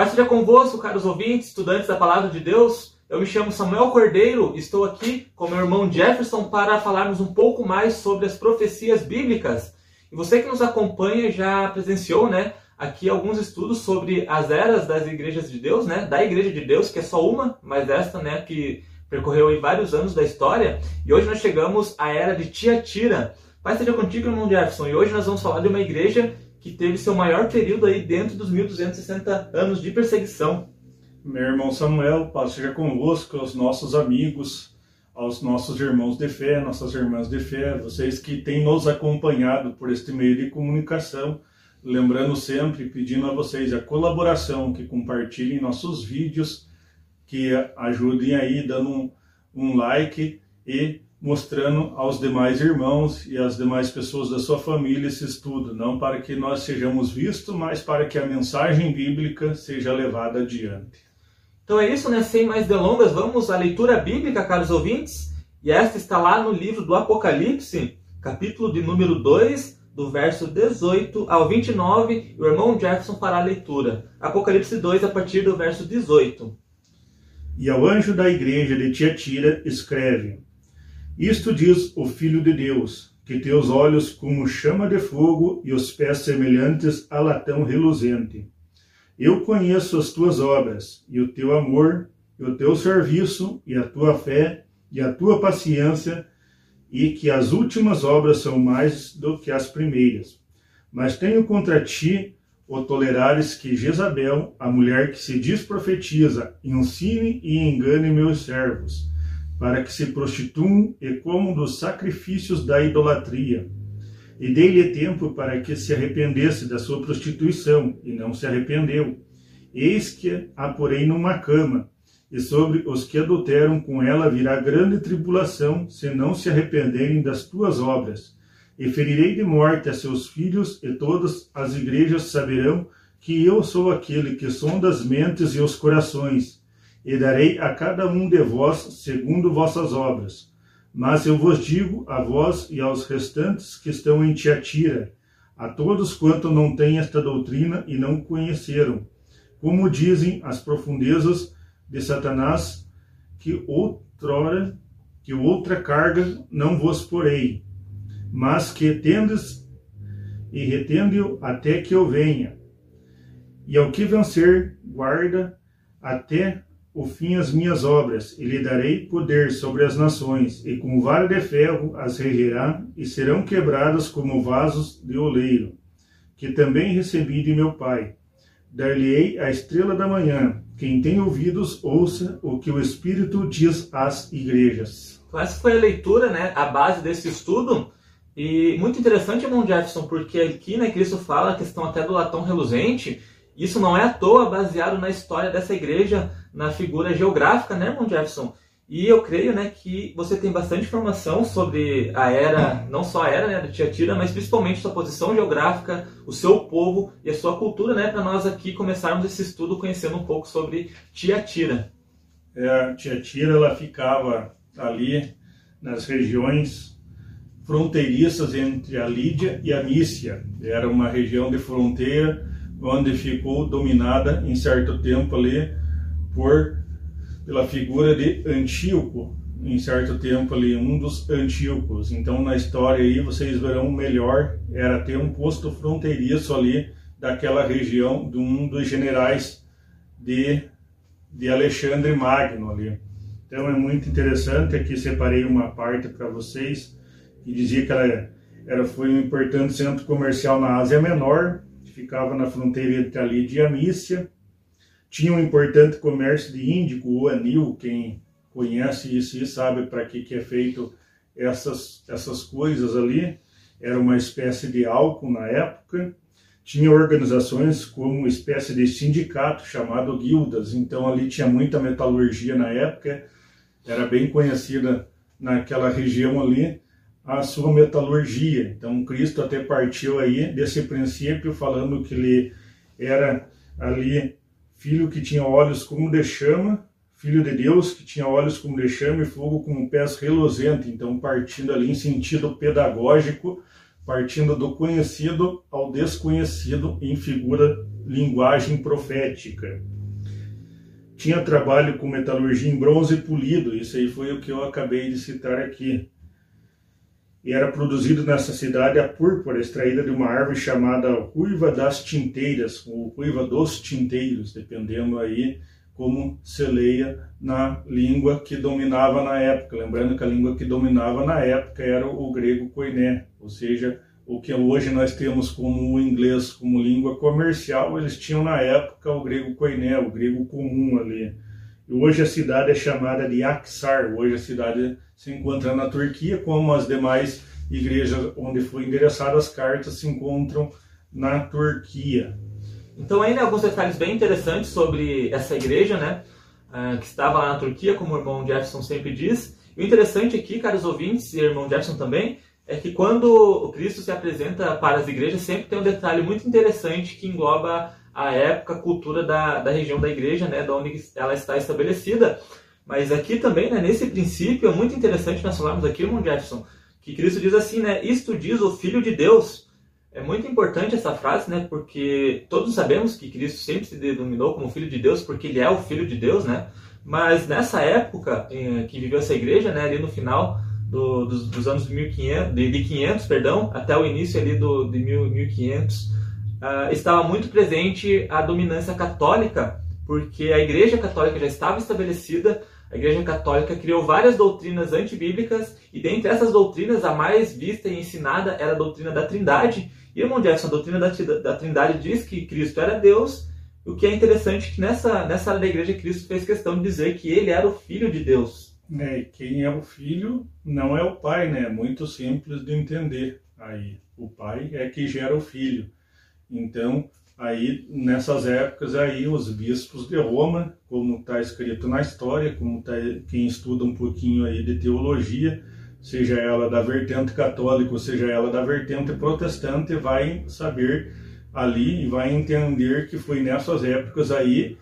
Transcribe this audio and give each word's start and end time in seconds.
Paz 0.00 0.12
seja 0.12 0.24
convosco, 0.24 0.78
caros 0.78 1.04
ouvintes, 1.04 1.48
estudantes 1.48 1.86
da 1.86 1.94
Palavra 1.94 2.30
de 2.30 2.40
Deus. 2.40 2.98
Eu 3.06 3.20
me 3.20 3.26
chamo 3.26 3.52
Samuel 3.52 3.90
Cordeiro, 3.90 4.54
estou 4.56 4.86
aqui 4.86 5.26
com 5.36 5.46
meu 5.46 5.58
irmão 5.58 5.92
Jefferson 5.92 6.44
para 6.44 6.80
falarmos 6.80 7.20
um 7.20 7.34
pouco 7.34 7.68
mais 7.68 7.96
sobre 7.96 8.24
as 8.24 8.34
profecias 8.34 9.02
bíblicas. 9.02 9.74
E 10.10 10.16
você 10.16 10.40
que 10.40 10.48
nos 10.48 10.62
acompanha 10.62 11.30
já 11.30 11.68
presenciou, 11.68 12.30
né, 12.30 12.54
aqui 12.78 13.10
alguns 13.10 13.38
estudos 13.38 13.80
sobre 13.80 14.24
as 14.26 14.50
eras 14.50 14.86
das 14.86 15.06
igrejas 15.06 15.50
de 15.50 15.58
Deus, 15.58 15.86
né, 15.86 16.06
da 16.06 16.24
Igreja 16.24 16.50
de 16.50 16.62
Deus, 16.62 16.90
que 16.90 17.00
é 17.00 17.02
só 17.02 17.28
uma, 17.28 17.58
mas 17.62 17.90
esta, 17.90 18.22
né, 18.22 18.40
que 18.40 18.82
percorreu 19.10 19.48
aí 19.48 19.58
vários 19.58 19.92
anos 19.92 20.14
da 20.14 20.22
história. 20.22 20.80
E 21.04 21.12
hoje 21.12 21.26
nós 21.26 21.40
chegamos 21.40 21.94
à 21.98 22.08
era 22.08 22.34
de 22.34 22.46
Tiatira. 22.46 23.34
Pai 23.62 23.76
seja 23.76 23.92
contigo, 23.92 24.30
irmão 24.30 24.48
Jefferson, 24.48 24.86
e 24.86 24.94
hoje 24.94 25.12
nós 25.12 25.26
vamos 25.26 25.42
falar 25.42 25.60
de 25.60 25.68
uma 25.68 25.80
igreja 25.80 26.34
que 26.60 26.70
teve 26.70 26.98
seu 26.98 27.14
maior 27.14 27.48
período 27.48 27.86
aí 27.86 28.02
dentro 28.02 28.36
dos 28.36 28.50
1260 28.50 29.50
anos 29.54 29.80
de 29.80 29.90
perseguição. 29.90 30.68
Meu 31.24 31.42
irmão 31.42 31.72
Samuel, 31.72 32.26
paz 32.26 32.52
seja 32.52 32.72
convosco, 32.72 33.38
aos 33.38 33.54
nossos 33.54 33.94
amigos, 33.94 34.76
aos 35.14 35.42
nossos 35.42 35.80
irmãos 35.80 36.18
de 36.18 36.28
fé, 36.28 36.60
nossas 36.60 36.94
irmãs 36.94 37.28
de 37.28 37.40
fé, 37.40 37.78
vocês 37.78 38.18
que 38.18 38.38
têm 38.38 38.62
nos 38.62 38.86
acompanhado 38.86 39.72
por 39.72 39.90
este 39.90 40.12
meio 40.12 40.36
de 40.36 40.50
comunicação, 40.50 41.40
lembrando 41.82 42.36
sempre, 42.36 42.90
pedindo 42.90 43.26
a 43.26 43.34
vocês 43.34 43.72
a 43.72 43.80
colaboração, 43.80 44.72
que 44.72 44.86
compartilhem 44.86 45.60
nossos 45.60 46.04
vídeos, 46.04 46.68
que 47.26 47.52
ajudem 47.76 48.34
aí 48.34 48.66
dando 48.66 48.90
um, 48.90 49.12
um 49.54 49.76
like 49.76 50.40
e 50.66 51.00
mostrando 51.20 51.92
aos 51.96 52.18
demais 52.18 52.60
irmãos 52.60 53.26
e 53.26 53.36
às 53.36 53.56
demais 53.56 53.90
pessoas 53.90 54.30
da 54.30 54.38
sua 54.38 54.58
família 54.58 55.08
esse 55.08 55.24
estudo, 55.24 55.74
não 55.74 55.98
para 55.98 56.22
que 56.22 56.34
nós 56.34 56.60
sejamos 56.60 57.10
vistos, 57.10 57.54
mas 57.54 57.82
para 57.82 58.06
que 58.06 58.18
a 58.18 58.26
mensagem 58.26 58.92
bíblica 58.92 59.54
seja 59.54 59.92
levada 59.92 60.40
adiante. 60.40 61.10
Então 61.62 61.78
é 61.78 61.92
isso, 61.92 62.10
né? 62.10 62.22
Sem 62.22 62.46
mais 62.46 62.66
delongas, 62.66 63.12
vamos 63.12 63.50
à 63.50 63.56
leitura 63.58 63.98
bíblica, 63.98 64.44
caros 64.44 64.70
ouvintes. 64.70 65.30
E 65.62 65.70
esta 65.70 65.98
está 65.98 66.16
lá 66.16 66.42
no 66.42 66.52
livro 66.52 66.84
do 66.84 66.94
Apocalipse, 66.94 67.98
capítulo 68.22 68.72
de 68.72 68.82
número 68.82 69.22
2, 69.22 69.78
do 69.94 70.10
verso 70.10 70.46
18 70.46 71.26
ao 71.28 71.46
29. 71.46 72.34
O 72.38 72.46
irmão 72.46 72.80
Jefferson 72.80 73.16
fará 73.16 73.38
a 73.38 73.44
leitura. 73.44 74.10
Apocalipse 74.18 74.78
2, 74.78 75.04
a 75.04 75.08
partir 75.08 75.42
do 75.42 75.54
verso 75.54 75.84
18. 75.86 76.56
E 77.58 77.68
ao 77.68 77.86
anjo 77.86 78.14
da 78.14 78.28
igreja 78.28 78.74
de 78.74 78.90
Tiatira 78.90 79.62
escreve: 79.66 80.40
isto 81.28 81.52
diz 81.52 81.92
o 81.96 82.06
Filho 82.06 82.42
de 82.42 82.54
Deus, 82.54 83.14
que 83.26 83.38
teus 83.38 83.68
olhos 83.68 84.08
como 84.08 84.48
chama 84.48 84.88
de 84.88 84.98
fogo 84.98 85.60
e 85.62 85.70
os 85.70 85.92
pés 85.92 86.20
semelhantes 86.20 87.06
a 87.10 87.20
latão 87.20 87.62
reluzente. 87.62 88.48
Eu 89.18 89.42
conheço 89.42 89.98
as 89.98 90.14
tuas 90.14 90.40
obras, 90.40 91.04
e 91.10 91.20
o 91.20 91.28
teu 91.28 91.54
amor, 91.54 92.08
e 92.38 92.44
o 92.44 92.56
teu 92.56 92.74
serviço, 92.74 93.62
e 93.66 93.74
a 93.74 93.82
tua 93.82 94.18
fé, 94.18 94.64
e 94.90 94.98
a 94.98 95.12
tua 95.12 95.38
paciência, 95.38 96.26
e 96.90 97.10
que 97.10 97.30
as 97.30 97.52
últimas 97.52 98.02
obras 98.02 98.38
são 98.38 98.58
mais 98.58 99.14
do 99.14 99.38
que 99.38 99.50
as 99.50 99.68
primeiras. 99.68 100.40
Mas 100.90 101.18
tenho 101.18 101.44
contra 101.44 101.84
ti 101.84 102.34
o 102.66 102.80
tolerares 102.80 103.54
que 103.54 103.76
Jezabel, 103.76 104.56
a 104.58 104.70
mulher 104.70 105.10
que 105.10 105.18
se 105.18 105.38
diz 105.38 105.60
profetiza, 105.60 106.54
ensine 106.64 107.42
e 107.44 107.58
engane 107.58 108.08
meus 108.08 108.46
servos 108.46 109.09
para 109.60 109.84
que 109.84 109.92
se 109.92 110.06
prostituam 110.06 110.96
e 110.98 111.16
comam 111.16 111.52
dos 111.52 111.78
sacrifícios 111.78 112.64
da 112.64 112.82
idolatria. 112.82 113.70
E 114.40 114.54
dei-lhe 114.54 114.88
tempo 114.88 115.34
para 115.34 115.60
que 115.60 115.76
se 115.76 115.92
arrependesse 115.92 116.66
da 116.66 116.78
sua 116.78 117.02
prostituição, 117.02 118.00
e 118.02 118.14
não 118.14 118.32
se 118.32 118.46
arrependeu. 118.46 119.18
Eis 119.74 120.12
que 120.12 120.48
a 120.56 120.70
porei 120.70 121.06
numa 121.06 121.40
cama, 121.40 121.90
e 122.32 122.40
sobre 122.40 122.84
os 122.86 123.04
que 123.04 123.18
adulteram 123.18 123.80
com 123.80 124.02
ela 124.02 124.30
virá 124.30 124.58
grande 124.58 124.98
tribulação, 124.98 125.90
se 125.90 126.08
não 126.08 126.34
se 126.34 126.48
arrependerem 126.48 127.20
das 127.20 127.44
tuas 127.44 127.78
obras. 127.80 128.34
E 128.78 128.88
ferirei 128.88 129.34
de 129.34 129.42
morte 129.42 129.90
a 129.90 129.92
seus 129.92 130.26
filhos, 130.26 130.82
e 130.82 130.94
todas 130.94 131.50
as 131.52 131.76
igrejas 131.76 132.22
saberão 132.22 132.88
que 133.20 133.44
eu 133.44 133.62
sou 133.62 133.90
aquele 133.90 134.36
que 134.36 134.50
sonda 134.50 134.88
as 134.88 135.04
mentes 135.04 135.54
e 135.54 135.60
os 135.60 135.76
corações, 135.76 136.59
e 137.04 137.16
darei 137.16 137.58
a 137.58 137.74
cada 137.74 138.06
um 138.06 138.28
de 138.28 138.38
vós 138.38 139.02
segundo 139.02 139.52
vossas 139.52 139.92
obras. 139.92 140.52
Mas 140.92 141.24
eu 141.26 141.38
vos 141.38 141.64
digo 141.64 142.04
a 142.08 142.22
vós 142.22 142.68
e 142.70 142.80
aos 142.80 143.06
restantes 143.06 143.76
que 143.76 143.90
estão 143.90 144.24
em 144.24 144.34
Tiatira, 144.34 145.14
a 145.56 145.68
todos 145.68 146.14
quanto 146.14 146.50
não 146.50 146.74
têm 146.74 146.98
esta 146.98 147.22
doutrina 147.22 147.84
e 147.86 147.96
não 147.96 148.20
conheceram, 148.20 149.06
como 149.60 149.88
dizem 149.88 150.40
as 150.42 150.60
profundezas 150.60 151.54
de 151.88 152.00
Satanás, 152.00 152.88
que 153.38 153.64
outrora, 153.66 154.78
que 155.22 155.32
outra 155.32 155.80
carga 155.80 156.44
não 156.50 156.78
vos 156.78 157.04
porei, 157.04 157.64
mas 158.32 158.72
que 158.72 158.94
tendes 158.94 159.68
e 160.52 160.64
retende-o 160.64 161.38
até 161.40 161.80
que 161.80 161.94
eu 161.94 162.08
venha. 162.08 162.58
E 163.66 163.76
ao 163.76 163.92
que 163.92 164.04
vencer, 164.04 164.78
guarda 164.84 165.58
até 166.02 166.64
o 166.92 167.06
fim 167.06 167.36
as 167.36 167.52
minhas 167.52 167.84
obras, 167.84 168.36
e 168.38 168.44
lhe 168.44 168.62
darei 168.62 169.06
poder 169.06 169.52
sobre 169.52 169.84
as 169.84 169.96
nações, 169.96 170.64
e 170.66 170.76
com 170.76 171.00
vara 171.00 171.28
de 171.28 171.40
ferro 171.40 171.96
as 171.96 172.18
regerá, 172.18 172.84
e 172.96 173.06
serão 173.06 173.42
quebradas 173.42 174.08
como 174.08 174.42
vasos 174.42 175.00
de 175.02 175.16
oleiro, 175.16 175.74
que 176.36 176.50
também 176.52 176.92
recebi 176.92 177.42
de 177.42 177.54
meu 177.54 177.72
Pai. 177.74 178.16
Dar-lhe-ei 178.72 179.38
a 179.38 179.50
estrela 179.50 179.94
da 179.94 180.06
manhã. 180.06 180.62
Quem 180.76 181.00
tem 181.00 181.20
ouvidos, 181.20 181.82
ouça 181.82 182.38
o 182.42 182.58
que 182.58 182.70
o 182.70 182.80
Espírito 182.80 183.46
diz 183.48 183.88
às 183.92 184.32
igrejas. 184.32 185.20
Então, 185.28 185.40
essa 185.40 185.60
foi 185.60 185.72
a 185.72 185.80
leitura, 185.80 186.30
né, 186.30 186.52
a 186.56 186.66
base 186.66 187.02
desse 187.02 187.28
estudo. 187.28 187.92
E 188.36 188.76
muito 188.78 188.98
interessante, 188.98 189.44
irmão 189.44 189.66
Jefferson, 189.66 190.06
porque 190.06 190.40
aqui, 190.40 190.76
né, 190.76 190.90
Cristo 190.90 191.18
fala 191.18 191.52
a 191.52 191.56
questão 191.56 191.84
até 191.84 192.02
do 192.02 192.12
latão 192.12 192.42
reluzente, 192.42 193.20
isso 193.64 193.78
não 193.78 193.94
é 193.96 194.04
à 194.04 194.08
toa 194.08 194.48
baseado 194.48 194.98
na 194.98 195.10
história 195.10 195.50
dessa 195.50 195.74
igreja, 195.74 196.30
na 196.52 196.70
figura 196.70 197.14
geográfica, 197.14 197.76
né, 197.76 197.88
irmão 197.88 198.08
Jefferson? 198.08 198.54
E 198.88 199.06
eu 199.06 199.22
creio, 199.22 199.52
né, 199.52 199.70
que 199.70 200.14
você 200.16 200.34
tem 200.36 200.50
bastante 200.50 200.82
informação 200.82 201.44
sobre 201.44 202.10
a 202.14 202.32
era, 202.32 202.86
não 202.90 203.04
só 203.04 203.22
a 203.22 203.28
era, 203.28 203.46
né, 203.46 203.60
de 203.60 203.72
Tiatira, 203.72 204.14
mas 204.16 204.30
principalmente 204.32 204.80
sua 204.80 204.90
posição 204.90 205.34
geográfica, 205.34 206.08
o 206.26 206.32
seu 206.32 206.60
povo 206.60 207.12
e 207.22 207.30
a 207.30 207.34
sua 207.34 207.58
cultura, 207.58 207.94
né, 207.94 208.08
para 208.08 208.24
nós 208.24 208.46
aqui 208.46 208.72
começarmos 208.72 209.24
esse 209.24 209.42
estudo 209.42 209.78
conhecendo 209.78 210.16
um 210.16 210.24
pouco 210.24 210.48
sobre 210.48 210.90
Tiatira. 211.12 211.92
É, 212.56 212.94
Tiatira, 212.94 213.52
ela 213.52 213.76
ficava 213.76 214.56
ali 214.76 215.36
nas 215.80 216.06
regiões 216.06 216.98
fronteiriças 217.64 218.54
entre 218.54 218.96
a 218.96 219.06
Lídia 219.06 219.60
e 219.62 219.72
a 219.72 219.84
Mícia. 219.84 220.44
Era 220.62 220.88
uma 220.88 221.08
região 221.08 221.48
de 221.50 221.58
fronteira 221.58 222.49
onde 222.82 223.12
ficou 223.14 223.68
dominada 223.68 224.42
em 224.46 224.54
certo 224.54 225.00
tempo 225.00 225.36
ali 225.36 225.72
por 226.34 226.78
pela 227.44 227.66
figura 227.66 228.14
de 228.14 228.44
Antíoco, 228.46 229.36
em 229.62 229.78
certo 229.78 230.18
tempo 230.18 230.54
ali 230.54 230.76
um 230.76 230.98
dos 230.98 231.28
Antíocos. 231.28 232.12
Então 232.12 232.42
na 232.42 232.56
história 232.56 233.04
aí 233.04 233.20
vocês 233.20 233.58
verão 233.58 233.90
melhor 233.90 234.58
era 234.72 235.00
ter 235.00 235.16
um 235.16 235.32
posto 235.32 235.70
fronteiriço 235.70 236.54
ali 236.54 236.90
daquela 237.18 237.66
região 237.66 238.30
de 238.30 238.38
um 238.38 238.68
dos 238.68 238.88
generais 238.88 239.66
de 240.18 240.62
de 241.32 241.48
Alexandre 241.48 242.14
Magno 242.14 242.70
ali. 242.70 242.98
Então 243.46 243.68
é 243.68 243.72
muito 243.72 244.08
interessante 244.08 244.74
aqui 244.74 244.96
separei 244.96 245.44
uma 245.44 245.70
parte 245.70 246.08
para 246.08 246.28
vocês 246.28 246.98
que 247.44 247.52
dizia 247.52 247.86
que 247.86 247.92
ela 247.92 248.30
era 248.66 248.84
foi 248.84 249.08
um 249.08 249.20
importante 249.20 249.72
centro 249.72 250.04
comercial 250.04 250.60
na 250.60 250.76
Ásia 250.76 251.00
Menor 251.00 251.62
ficava 252.00 252.34
na 252.34 252.50
fronteira 252.50 253.00
entre 253.00 253.18
a 253.18 253.24
Lídia 253.24 253.62
e 253.62 253.66
a 253.66 253.70
Mícia. 253.70 254.30
Tinha 255.08 255.32
um 255.32 255.40
importante 255.40 255.98
comércio 255.98 256.52
de 256.52 256.70
índico, 256.70 257.08
o 257.08 257.28
anil, 257.28 257.76
quem 257.78 258.22
conhece 258.50 259.16
isso 259.16 259.36
e 259.38 259.46
sabe 259.46 259.86
para 259.86 260.04
que, 260.04 260.22
que 260.22 260.34
é 260.34 260.40
feito 260.40 260.92
essas, 261.36 262.04
essas 262.08 262.42
coisas 262.42 262.96
ali. 262.96 263.38
Era 263.80 263.98
uma 263.98 264.16
espécie 264.16 264.68
de 264.68 264.84
álcool 264.84 265.30
na 265.30 265.46
época. 265.46 266.14
Tinha 266.62 266.90
organizações 266.90 267.84
como 267.84 268.18
uma 268.18 268.28
espécie 268.28 268.74
de 268.74 268.86
sindicato 268.86 269.66
chamado 269.66 270.18
guildas, 270.18 270.74
então 270.74 271.08
ali 271.08 271.28
tinha 271.28 271.46
muita 271.46 271.80
metalurgia 271.80 272.54
na 272.54 272.68
época, 272.68 273.24
era 273.84 274.06
bem 274.06 274.30
conhecida 274.30 275.08
naquela 275.40 275.88
região 275.88 276.40
ali 276.40 276.80
a 277.24 277.42
sua 277.42 277.72
metalurgia. 277.72 278.74
Então 278.76 279.04
Cristo 279.04 279.42
até 279.42 279.62
partiu 279.62 280.18
aí 280.18 280.52
desse 280.52 280.82
princípio 280.82 281.52
falando 281.52 282.02
que 282.02 282.14
ele 282.14 282.52
era 282.98 283.48
ali 283.78 284.36
filho 284.76 285.08
que 285.08 285.20
tinha 285.20 285.44
olhos 285.44 285.84
como 285.84 286.10
de 286.10 286.24
chama, 286.24 286.86
filho 287.14 287.42
de 287.42 287.52
Deus 287.52 287.92
que 287.92 288.04
tinha 288.04 288.26
olhos 288.26 288.58
como 288.58 288.76
de 288.76 288.88
chama 288.88 289.22
e 289.22 289.26
fogo 289.26 289.62
como 289.62 289.88
pés 289.90 290.16
reluzente. 290.16 290.88
Então 290.88 291.18
partindo 291.18 291.72
ali 291.72 291.90
em 291.90 291.94
sentido 291.94 292.56
pedagógico 292.56 293.62
partindo 294.10 294.56
do 294.56 294.74
conhecido 294.74 295.62
ao 295.70 295.92
desconhecido 295.92 296.98
em 297.00 297.14
figura 297.14 297.86
linguagem 298.04 298.78
profética. 298.78 299.80
Tinha 301.16 301.44
trabalho 301.44 301.98
com 301.98 302.08
metalurgia 302.08 302.72
em 302.72 302.76
bronze 302.76 303.18
polido, 303.18 303.76
isso 303.76 303.96
aí 303.96 304.08
foi 304.08 304.32
o 304.32 304.40
que 304.40 304.50
eu 304.50 304.64
acabei 304.64 305.10
de 305.10 305.18
citar 305.18 305.60
aqui. 305.60 306.10
E 307.42 307.52
era 307.54 307.72
produzido 307.72 308.22
nessa 308.22 308.52
cidade 308.52 308.98
a 308.98 309.08
púrpura 309.08 309.60
extraída 309.60 310.02
de 310.02 310.10
uma 310.10 310.26
árvore 310.26 310.56
chamada 310.56 311.10
ruiva 311.12 311.72
das 311.72 312.04
tinteiras, 312.04 312.86
ou 312.86 313.08
ruiva 313.08 313.46
dos 313.46 313.80
tinteiros, 313.80 314.52
dependendo 314.52 315.18
aí 315.18 315.58
como 315.94 316.38
se 316.42 316.64
leia 316.64 317.28
na 317.40 317.82
língua 317.86 318.40
que 318.40 318.56
dominava 318.56 319.22
na 319.22 319.38
época. 319.38 319.76
Lembrando 319.76 320.16
que 320.16 320.24
a 320.24 320.26
língua 320.26 320.56
que 320.56 320.64
dominava 320.64 321.24
na 321.24 321.40
época 321.40 321.82
era 321.82 322.06
o 322.06 322.32
grego 322.32 322.70
koiné, 322.70 323.26
ou 323.38 323.48
seja, 323.48 324.00
o 324.26 324.40
que 324.40 324.52
hoje 324.54 324.90
nós 324.90 325.14
temos 325.16 325.50
como 325.50 325.94
o 325.94 326.00
inglês 326.00 326.52
como 326.52 326.82
língua 326.82 327.18
comercial, 327.18 327.98
eles 327.98 328.18
tinham 328.18 328.44
na 328.44 328.60
época 328.60 329.10
o 329.10 329.24
grego 329.24 329.54
koiné, 329.54 329.98
o 329.98 330.10
grego 330.10 330.44
comum 330.46 330.98
ali. 330.98 331.34
Hoje 331.92 332.22
a 332.22 332.26
cidade 332.26 332.70
é 332.70 332.74
chamada 332.74 333.28
de 333.28 333.42
Aksar, 333.42 334.14
hoje 334.14 334.34
a 334.34 334.38
cidade 334.38 334.96
se 335.16 335.32
encontra 335.32 335.74
na 335.74 335.88
Turquia, 335.88 336.38
como 336.38 336.72
as 336.72 336.86
demais 336.86 337.42
igrejas 337.68 338.32
onde 338.36 338.60
foram 338.60 338.84
endereçadas 338.84 339.48
as 339.48 339.52
cartas 339.52 339.94
se 339.94 340.06
encontram 340.06 340.70
na 341.12 341.40
Turquia. 341.40 342.38
Então, 342.96 343.22
ainda 343.22 343.40
alguns 343.40 343.62
detalhes 343.62 343.96
bem 343.96 344.14
interessantes 344.14 344.70
sobre 344.70 345.30
essa 345.30 345.56
igreja, 345.56 345.96
né? 345.96 346.22
Uh, 346.68 346.96
que 346.98 347.06
estava 347.06 347.40
lá 347.40 347.54
na 347.54 347.58
Turquia, 347.58 347.94
como 347.94 348.14
o 348.14 348.18
irmão 348.18 348.46
Jefferson 348.46 348.82
sempre 348.82 349.12
diz. 349.12 349.58
E 349.76 349.82
o 349.82 349.84
interessante 349.84 350.36
aqui, 350.36 350.60
caros 350.60 350.84
ouvintes, 350.84 351.34
e 351.34 351.40
irmão 351.40 351.64
Jefferson 351.68 351.96
também, 351.96 352.38
é 352.68 352.76
que 352.76 352.92
quando 352.92 353.24
o 353.24 353.72
Cristo 353.72 354.00
se 354.00 354.12
apresenta 354.12 354.76
para 354.76 354.98
as 354.98 355.08
igrejas, 355.08 355.40
sempre 355.40 355.64
tem 355.64 355.80
um 355.80 355.82
detalhe 355.82 356.22
muito 356.22 356.46
interessante 356.46 357.16
que 357.16 357.26
engloba 357.26 357.92
a 358.14 358.32
época, 358.34 358.74
a 358.74 358.78
cultura 358.78 359.22
da, 359.22 359.60
da 359.60 359.70
região 359.70 360.00
da 360.00 360.08
igreja, 360.08 360.48
né, 360.48 360.62
de 360.62 360.70
onde 360.70 361.02
ela 361.14 361.34
está 361.34 361.56
estabelecida. 361.56 362.40
Mas 362.86 363.12
aqui 363.12 363.38
também, 363.38 363.70
né, 363.70 363.80
nesse 363.80 364.06
princípio, 364.06 364.68
é 364.68 364.74
muito 364.74 364.94
interessante 364.94 365.44
nós 365.44 365.56
falarmos 365.56 365.84
aqui, 365.84 366.02
irmão 366.02 366.22
Jefferson, 366.22 366.66
que 367.00 367.14
Cristo 367.14 367.40
diz 367.40 367.54
assim, 367.54 367.80
né, 367.80 368.04
isto 368.04 368.36
diz 368.36 368.60
o 368.60 368.76
Filho 368.76 369.00
de 369.00 369.14
Deus, 369.14 369.70
é 370.12 370.20
muito 370.20 370.46
importante 370.46 370.96
essa 370.96 371.14
frase, 371.14 371.48
né? 371.48 371.66
Porque 371.70 372.44
todos 372.48 372.74
sabemos 372.74 373.16
que 373.16 373.30
Cristo 373.30 373.60
sempre 373.60 373.84
se 373.84 373.96
denominou 373.96 374.54
como 374.54 374.70
Filho 374.70 374.90
de 374.90 374.98
Deus, 374.98 375.22
porque 375.22 375.46
ele 375.46 375.60
é 375.60 375.70
o 375.70 375.78
Filho 375.78 376.06
de 376.06 376.16
Deus, 376.16 376.44
né? 376.44 376.66
Mas 377.04 377.46
nessa 377.46 377.80
época 377.80 378.48
eh, 378.50 378.86
que 378.88 378.98
viveu 378.98 379.20
essa 379.20 379.34
igreja, 379.34 379.72
né? 379.72 379.82
Ali 379.82 380.00
no 380.00 380.08
final 380.08 380.60
do, 380.88 381.26
dos, 381.26 381.48
dos, 381.48 381.68
anos 381.68 381.88
1500, 381.88 382.54
de, 382.54 382.70
de 382.70 382.84
500, 382.84 383.26
perdão, 383.26 383.70
até 383.72 383.96
o 383.96 384.04
início 384.04 384.40
ali 384.40 384.58
do, 384.58 384.90
de 384.90 384.98
1500, 384.98 386.10
uh, 386.60 386.92
estava 386.92 387.26
muito 387.26 387.48
presente 387.48 388.26
a 388.28 388.42
dominância 388.42 388.94
católica, 388.94 389.80
porque 390.06 390.52
a 390.52 390.58
Igreja 390.58 390.98
Católica 390.98 391.38
já 391.38 391.46
estava 391.46 391.78
estabelecida, 391.78 392.62
a 392.90 392.96
Igreja 392.96 393.22
Católica 393.22 393.76
criou 393.76 394.04
várias 394.04 394.36
doutrinas 394.36 394.92
antibíblicas, 394.92 395.76
e 395.92 396.00
dentre 396.00 396.30
essas 396.30 396.52
doutrinas, 396.52 397.04
a 397.04 397.14
mais 397.14 397.56
vista 397.56 397.88
e 397.88 398.00
ensinada 398.00 398.52
era 398.52 398.72
a 398.72 398.78
doutrina 398.78 399.10
da 399.10 399.26
Trindade, 399.26 399.90
e 400.14 400.20
irmão 400.20 400.42
Jefferson, 400.42 400.66
a 400.66 400.70
doutrina 400.70 400.98
da, 400.98 401.08
da 401.38 401.56
Trindade 401.56 401.98
diz 401.98 402.24
que 402.24 402.46
Cristo 402.46 402.80
era 402.80 402.98
Deus, 402.98 403.48
o 403.84 403.94
que 403.94 404.06
é 404.06 404.14
interessante 404.14 404.74
que 404.74 404.80
nessa, 404.80 405.24
nessa 405.26 405.50
área 405.50 405.60
da 405.60 405.66
igreja 405.66 405.94
Cristo 405.94 406.28
fez 406.28 406.44
questão 406.44 406.76
de 406.76 406.82
dizer 406.82 407.16
que 407.16 407.28
ele 407.28 407.50
era 407.50 407.66
o 407.66 407.72
Filho 407.72 408.10
de 408.10 408.22
Deus. 408.22 408.76
É, 408.98 409.22
quem 409.22 409.62
é 409.62 409.70
o 409.70 409.82
Filho 409.82 410.46
não 410.64 410.98
é 410.98 411.02
o 411.02 411.16
Pai, 411.16 411.48
né? 411.50 411.64
É 411.64 411.68
muito 411.68 412.06
simples 412.06 412.64
de 412.64 412.74
entender. 412.74 413.40
Aí, 413.56 414.00
o 414.16 414.28
Pai 414.28 414.70
é 414.72 414.88
que 414.88 415.06
gera 415.06 415.34
o 415.34 415.40
Filho. 415.40 415.90
Então, 416.50 417.08
aí 417.38 417.86
nessas 417.88 418.46
épocas 418.46 418.94
aí 418.94 419.26
os 419.26 419.50
bispos 419.50 420.08
de 420.08 420.16
Roma, 420.16 420.74
como 420.88 421.18
está 421.18 421.40
escrito 421.40 421.88
na 421.88 422.00
história, 422.00 422.54
como 422.54 422.82
tá, 422.82 422.92
quem 423.28 423.46
estuda 423.46 423.84
um 423.84 423.94
pouquinho 423.94 424.44
aí 424.44 424.62
de 424.62 424.78
teologia, 424.78 425.62
seja 426.00 426.40
ela 426.40 426.68
da 426.68 426.82
vertente 426.82 427.32
católica, 427.32 427.92
ou 427.92 427.98
seja 427.98 428.26
ela 428.26 428.50
da 428.50 428.64
vertente 428.64 429.12
protestante, 429.12 429.94
vai 429.94 430.44
saber 430.48 431.14
ali 431.52 432.04
e 432.04 432.08
vai 432.08 432.32
entender 432.32 433.08
que 433.08 433.18
foi 433.18 433.42
nessas 433.42 433.84
épocas 433.84 434.30
aí 434.30 434.78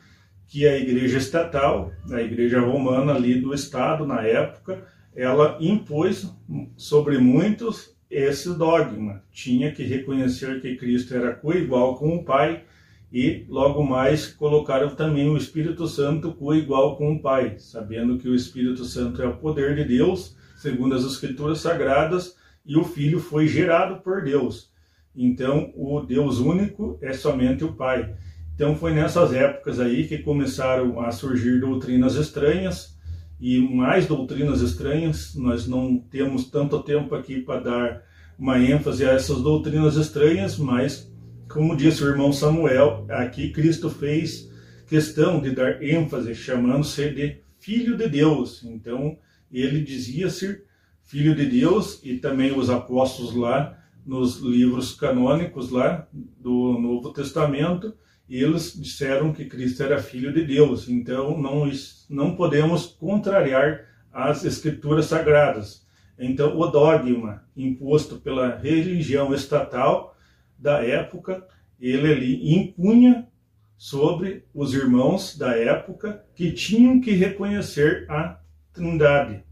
que 0.46 0.66
a 0.66 0.78
igreja 0.78 1.18
estatal, 1.18 1.92
a 2.10 2.22
igreja 2.22 2.60
romana 2.60 3.14
ali 3.14 3.40
do 3.40 3.52
estado 3.52 4.06
na 4.06 4.22
época, 4.22 4.82
ela 5.14 5.58
impôs 5.60 6.32
sobre 6.76 7.18
muitos 7.18 7.97
esse 8.10 8.56
dogma. 8.56 9.22
Tinha 9.30 9.72
que 9.72 9.82
reconhecer 9.82 10.60
que 10.60 10.76
Cristo 10.76 11.14
era 11.14 11.34
coigual 11.34 11.96
com 11.96 12.16
o 12.16 12.24
Pai 12.24 12.64
e 13.12 13.44
logo 13.48 13.82
mais 13.82 14.26
colocaram 14.26 14.90
também 14.94 15.28
o 15.28 15.36
Espírito 15.36 15.86
Santo 15.86 16.32
coigual 16.32 16.96
com 16.96 17.14
o 17.14 17.20
Pai, 17.20 17.58
sabendo 17.58 18.18
que 18.18 18.28
o 18.28 18.34
Espírito 18.34 18.84
Santo 18.84 19.22
é 19.22 19.26
o 19.26 19.36
poder 19.36 19.74
de 19.74 19.84
Deus 19.84 20.36
segundo 20.58 20.94
as 20.94 21.04
Escrituras 21.04 21.60
Sagradas, 21.60 22.36
e 22.66 22.76
o 22.76 22.84
Filho 22.84 23.20
foi 23.20 23.46
gerado 23.46 24.02
por 24.02 24.22
Deus. 24.22 24.70
Então, 25.14 25.72
o 25.74 26.00
Deus 26.00 26.38
único 26.38 26.98
é 27.00 27.12
somente 27.12 27.64
o 27.64 27.72
Pai. 27.72 28.14
Então, 28.54 28.76
foi 28.76 28.92
nessas 28.92 29.32
épocas 29.32 29.78
aí 29.78 30.06
que 30.06 30.18
começaram 30.18 31.00
a 31.00 31.12
surgir 31.12 31.60
doutrinas 31.60 32.16
estranhas 32.16 32.97
e 33.40 33.58
mais 33.58 34.06
doutrinas 34.06 34.60
estranhas. 34.60 35.34
Nós 35.34 35.66
não 35.66 35.98
temos 35.98 36.50
tanto 36.50 36.82
tempo 36.82 37.14
aqui 37.14 37.40
para 37.40 37.60
dar 37.60 38.02
uma 38.38 38.58
ênfase 38.58 39.04
a 39.04 39.12
essas 39.12 39.42
doutrinas 39.42 39.96
estranhas, 39.96 40.56
mas, 40.56 41.12
como 41.48 41.76
disse 41.76 42.04
o 42.04 42.08
irmão 42.08 42.32
Samuel, 42.32 43.04
aqui 43.08 43.50
Cristo 43.50 43.90
fez 43.90 44.48
questão 44.86 45.40
de 45.40 45.50
dar 45.50 45.82
ênfase, 45.82 46.34
chamando-se 46.34 47.10
de 47.10 47.36
Filho 47.58 47.96
de 47.96 48.08
Deus. 48.08 48.62
Então, 48.64 49.18
ele 49.52 49.82
dizia 49.82 50.30
ser 50.30 50.64
filho 51.02 51.34
de 51.34 51.46
Deus 51.46 52.00
e 52.04 52.18
também 52.18 52.56
os 52.56 52.70
apóstolos 52.70 53.34
lá 53.34 53.76
nos 54.04 54.38
livros 54.40 54.94
canônicos 54.94 55.70
lá 55.70 56.06
do 56.12 56.78
Novo 56.78 57.12
Testamento, 57.12 57.94
eles 58.28 58.78
disseram 58.78 59.32
que 59.32 59.46
Cristo 59.46 59.82
era 59.82 60.02
filho 60.02 60.32
de 60.32 60.44
Deus. 60.44 60.88
Então 60.88 61.40
não 61.40 61.70
não 62.08 62.36
podemos 62.36 62.86
contrariar 62.86 63.86
as 64.12 64.44
escrituras 64.44 65.06
sagradas. 65.06 65.86
Então 66.18 66.58
o 66.58 66.66
dogma 66.66 67.44
imposto 67.56 68.16
pela 68.16 68.56
religião 68.56 69.32
estatal 69.32 70.16
da 70.58 70.84
época, 70.84 71.46
ele 71.80 72.12
ali 72.12 72.54
impunha 72.54 73.28
sobre 73.76 74.44
os 74.52 74.74
irmãos 74.74 75.38
da 75.38 75.56
época 75.56 76.24
que 76.34 76.50
tinham 76.50 77.00
que 77.00 77.12
reconhecer 77.12 78.04
a 78.10 78.40
Trindade. 78.72 79.44